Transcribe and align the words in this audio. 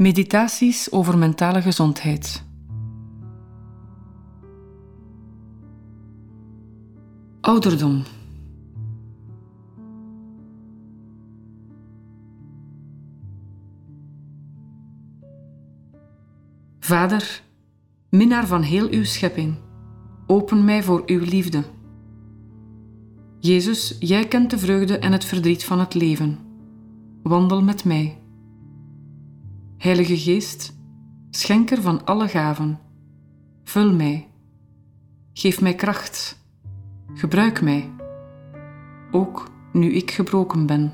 Meditaties 0.00 0.92
over 0.92 1.18
mentale 1.18 1.62
gezondheid. 1.62 2.44
Ouderdom. 7.40 8.02
Vader, 16.78 17.42
minnaar 18.10 18.46
van 18.46 18.62
heel 18.62 18.88
uw 18.88 19.04
schepping, 19.04 19.54
open 20.26 20.64
mij 20.64 20.82
voor 20.82 21.02
uw 21.06 21.24
liefde. 21.24 21.62
Jezus, 23.38 23.96
jij 23.98 24.28
kent 24.28 24.50
de 24.50 24.58
vreugde 24.58 24.98
en 24.98 25.12
het 25.12 25.24
verdriet 25.24 25.64
van 25.64 25.78
het 25.80 25.94
leven. 25.94 26.38
Wandel 27.22 27.62
met 27.62 27.84
mij. 27.84 28.19
Heilige 29.80 30.16
Geest, 30.16 30.72
schenker 31.30 31.82
van 31.82 32.04
alle 32.04 32.28
gaven, 32.28 32.78
vul 33.64 33.92
mij. 33.92 34.28
Geef 35.32 35.60
mij 35.60 35.74
kracht. 35.74 36.38
Gebruik 37.14 37.62
mij. 37.62 37.90
Ook 39.10 39.50
nu 39.72 39.92
ik 39.92 40.10
gebroken 40.10 40.66
ben. 40.66 40.92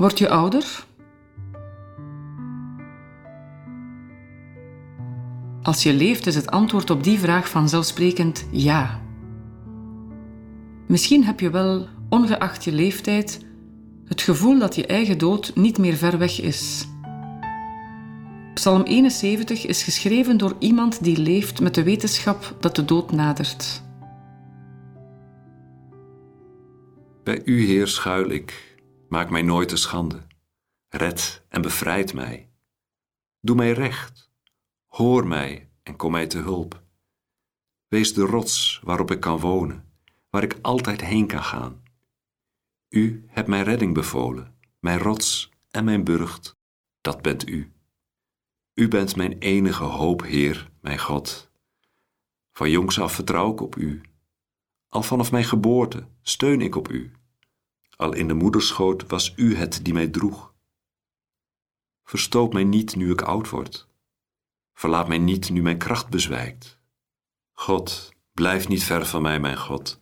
Word 0.00 0.18
je 0.18 0.28
ouder? 0.28 0.84
Als 5.62 5.82
je 5.82 5.92
leeft 5.92 6.26
is 6.26 6.34
het 6.34 6.50
antwoord 6.50 6.90
op 6.90 7.04
die 7.04 7.18
vraag 7.18 7.48
vanzelfsprekend 7.48 8.46
ja. 8.50 9.00
Misschien 10.86 11.24
heb 11.24 11.40
je 11.40 11.50
wel, 11.50 11.86
ongeacht 12.08 12.64
je 12.64 12.72
leeftijd, 12.72 13.44
het 14.04 14.22
gevoel 14.22 14.58
dat 14.58 14.74
je 14.74 14.86
eigen 14.86 15.18
dood 15.18 15.52
niet 15.54 15.78
meer 15.78 15.94
ver 15.94 16.18
weg 16.18 16.40
is. 16.40 16.88
Psalm 18.54 18.82
71 18.82 19.66
is 19.66 19.82
geschreven 19.82 20.36
door 20.36 20.56
iemand 20.58 21.04
die 21.04 21.18
leeft 21.18 21.60
met 21.60 21.74
de 21.74 21.82
wetenschap 21.82 22.56
dat 22.60 22.76
de 22.76 22.84
dood 22.84 23.12
nadert. 23.12 23.82
Bij 27.24 27.42
u, 27.44 27.64
Heer, 27.64 27.88
schuil 27.88 28.30
ik 28.30 28.69
Maak 29.10 29.30
mij 29.30 29.42
nooit 29.42 29.68
te 29.68 29.76
schande. 29.76 30.26
Red 30.88 31.44
en 31.48 31.62
bevrijd 31.62 32.14
mij. 32.14 32.50
Doe 33.40 33.56
mij 33.56 33.72
recht. 33.72 34.30
Hoor 34.86 35.26
mij 35.26 35.70
en 35.82 35.96
kom 35.96 36.12
mij 36.12 36.26
te 36.26 36.38
hulp. 36.38 36.82
Wees 37.88 38.14
de 38.14 38.22
rots 38.22 38.80
waarop 38.84 39.10
ik 39.10 39.20
kan 39.20 39.38
wonen, 39.38 39.92
waar 40.28 40.42
ik 40.42 40.58
altijd 40.62 41.00
heen 41.00 41.26
kan 41.26 41.42
gaan. 41.42 41.82
U 42.88 43.24
hebt 43.26 43.48
mij 43.48 43.62
redding 43.62 43.94
bevolen, 43.94 44.56
mijn 44.78 44.98
rots 44.98 45.50
en 45.70 45.84
mijn 45.84 46.04
burcht, 46.04 46.58
dat 47.00 47.22
bent 47.22 47.48
u. 47.48 47.72
U 48.74 48.88
bent 48.88 49.16
mijn 49.16 49.38
enige 49.38 49.84
hoop, 49.84 50.22
Heer, 50.22 50.70
mijn 50.80 50.98
God. 50.98 51.50
Van 52.52 52.70
jongs 52.70 53.00
af 53.00 53.12
vertrouw 53.12 53.52
ik 53.52 53.60
op 53.60 53.76
u. 53.76 54.00
Al 54.88 55.02
vanaf 55.02 55.30
mijn 55.30 55.44
geboorte 55.44 56.08
steun 56.22 56.60
ik 56.60 56.76
op 56.76 56.90
u. 56.90 57.19
Al 58.00 58.12
in 58.12 58.28
de 58.28 58.34
moederschoot 58.34 59.06
was 59.06 59.32
u 59.36 59.56
het 59.56 59.84
die 59.84 59.92
mij 59.92 60.08
droeg. 60.08 60.54
Verstoot 62.04 62.52
mij 62.52 62.64
niet 62.64 62.96
nu 62.96 63.10
ik 63.10 63.22
oud 63.22 63.48
word. 63.48 63.88
Verlaat 64.72 65.08
mij 65.08 65.18
niet 65.18 65.50
nu 65.50 65.62
mijn 65.62 65.78
kracht 65.78 66.08
bezwijkt. 66.08 66.80
God, 67.52 68.12
blijf 68.32 68.68
niet 68.68 68.84
ver 68.84 69.06
van 69.06 69.22
mij, 69.22 69.40
mijn 69.40 69.58
God. 69.58 70.00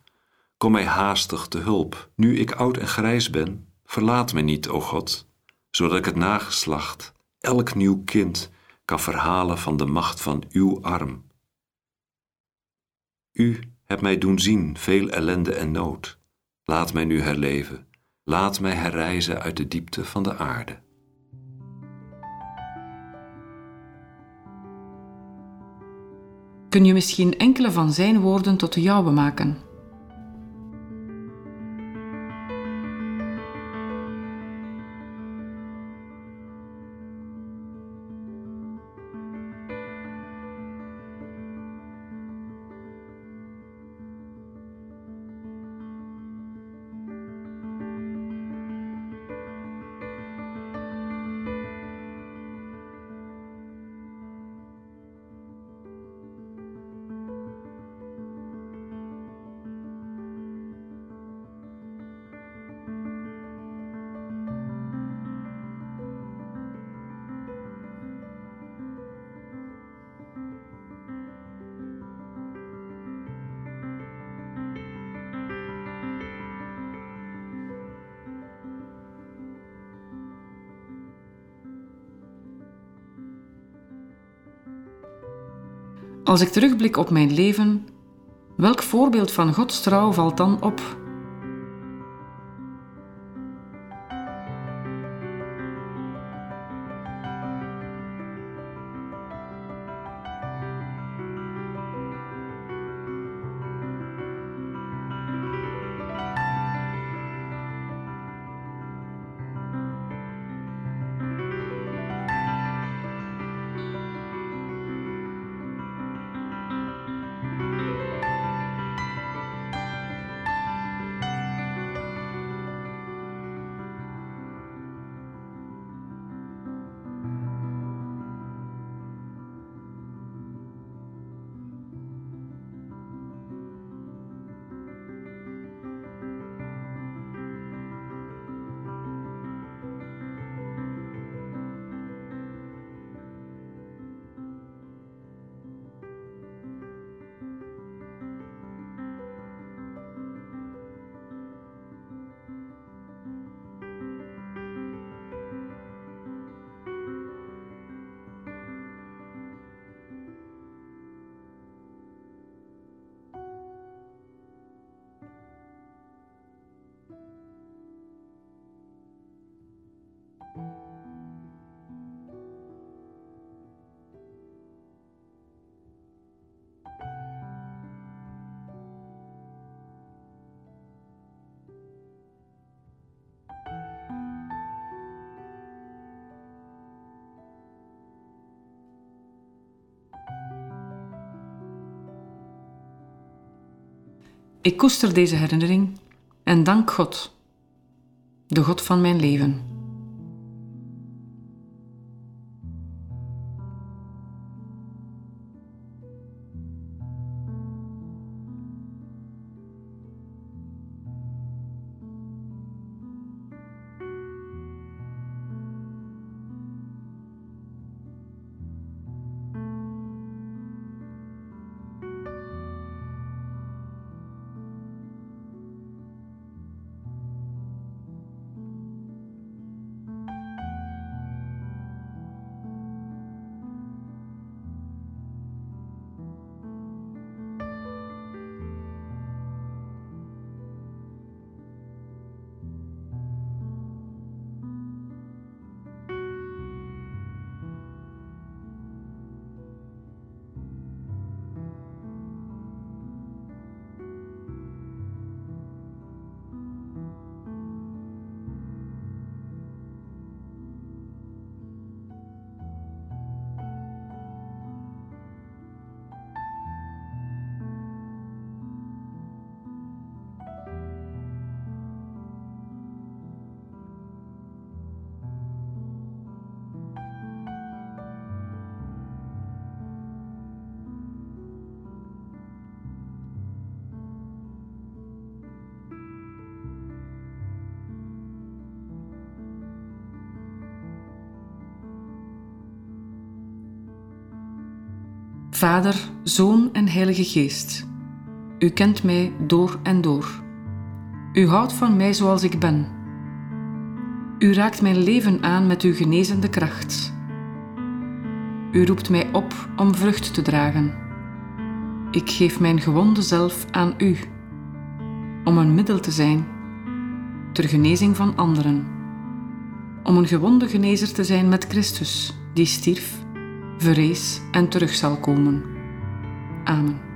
Kom 0.57 0.73
mij 0.73 0.85
haastig 0.85 1.47
te 1.49 1.59
hulp. 1.59 2.11
Nu 2.15 2.39
ik 2.39 2.53
oud 2.53 2.77
en 2.77 2.87
grijs 2.87 3.31
ben, 3.31 3.73
verlaat 3.85 4.33
mij 4.33 4.43
niet, 4.43 4.69
o 4.69 4.81
God, 4.81 5.29
zodat 5.71 5.99
ik 5.99 6.05
het 6.05 6.17
nageslacht, 6.17 7.13
elk 7.39 7.75
nieuw 7.75 8.03
kind, 8.05 8.51
kan 8.85 9.01
verhalen 9.01 9.59
van 9.59 9.77
de 9.77 9.87
macht 9.87 10.21
van 10.21 10.45
uw 10.51 10.83
arm. 10.83 11.27
U 13.33 13.61
hebt 13.85 14.03
mij 14.03 14.19
doen 14.19 14.39
zien 14.39 14.77
veel 14.77 15.09
ellende 15.09 15.55
en 15.55 15.71
nood. 15.71 16.19
Laat 16.65 16.93
mij 16.93 17.05
nu 17.05 17.21
herleven 17.21 17.88
Laat 18.29 18.61
mij 18.61 18.75
herreizen 18.75 19.43
uit 19.43 19.57
de 19.57 19.69
diepte 19.69 20.05
van 20.05 20.23
de 20.23 20.37
aarde. 20.37 20.79
Kun 26.69 26.85
je 26.85 26.93
misschien 26.93 27.39
enkele 27.39 27.71
van 27.71 27.93
zijn 27.93 28.21
woorden 28.21 28.57
tot 28.57 28.73
de 28.73 28.83
jouwe 28.83 29.11
maken? 29.11 29.68
Als 86.29 86.41
ik 86.41 86.49
terugblik 86.49 86.97
op 86.97 87.11
mijn 87.11 87.33
leven, 87.33 87.87
welk 88.57 88.83
voorbeeld 88.83 89.33
van 89.33 89.55
Gods 89.55 89.81
trouw 89.81 90.13
valt 90.13 90.37
dan 90.37 90.63
op? 90.63 90.98
Ik 194.61 194.77
koester 194.77 195.15
deze 195.15 195.37
herinnering 195.37 195.99
en 196.43 196.65
dank 196.65 196.91
God, 196.91 197.35
de 198.47 198.65
God 198.65 198.83
van 198.83 199.01
mijn 199.01 199.21
leven. 199.21 199.63
Vader, 295.59 295.95
Zoon 296.23 296.69
en 296.73 296.89
Heilige 296.89 297.25
Geest, 297.25 297.87
U 298.59 298.69
kent 298.69 299.03
mij 299.03 299.33
door 299.47 299.79
en 299.83 300.01
door. 300.01 300.43
U 301.33 301.49
houdt 301.49 301.73
van 301.73 301.97
mij 301.97 302.13
zoals 302.13 302.43
ik 302.43 302.59
ben. 302.59 302.87
U 304.39 304.53
raakt 304.53 304.83
mijn 304.83 304.97
leven 304.97 305.43
aan 305.43 305.67
met 305.67 305.83
uw 305.83 305.95
genezende 305.95 306.49
kracht. 306.49 307.13
U 308.73 308.87
roept 308.87 309.11
mij 309.11 309.29
op 309.33 309.55
om 309.77 309.95
vrucht 309.95 310.35
te 310.35 310.43
dragen. 310.43 310.95
Ik 312.11 312.31
geef 312.31 312.61
mijn 312.61 312.81
gewonde 312.81 313.23
zelf 313.23 313.67
aan 313.71 313.95
U, 313.97 314.17
om 315.45 315.59
een 315.59 315.75
middel 315.75 316.01
te 316.01 316.11
zijn 316.11 316.47
ter 317.53 317.69
genezing 317.69 318.17
van 318.17 318.37
anderen, 318.37 318.87
om 320.03 320.17
een 320.17 320.27
gewonde 320.27 320.69
genezer 320.69 321.13
te 321.13 321.25
zijn 321.25 321.49
met 321.49 321.67
Christus, 321.69 322.39
die 322.55 322.67
stierf 322.67 323.27
verrees 323.79 324.41
en 324.51 324.69
terug 324.69 324.95
zal 324.95 325.17
komen. 325.17 325.65
Amen. 326.65 327.08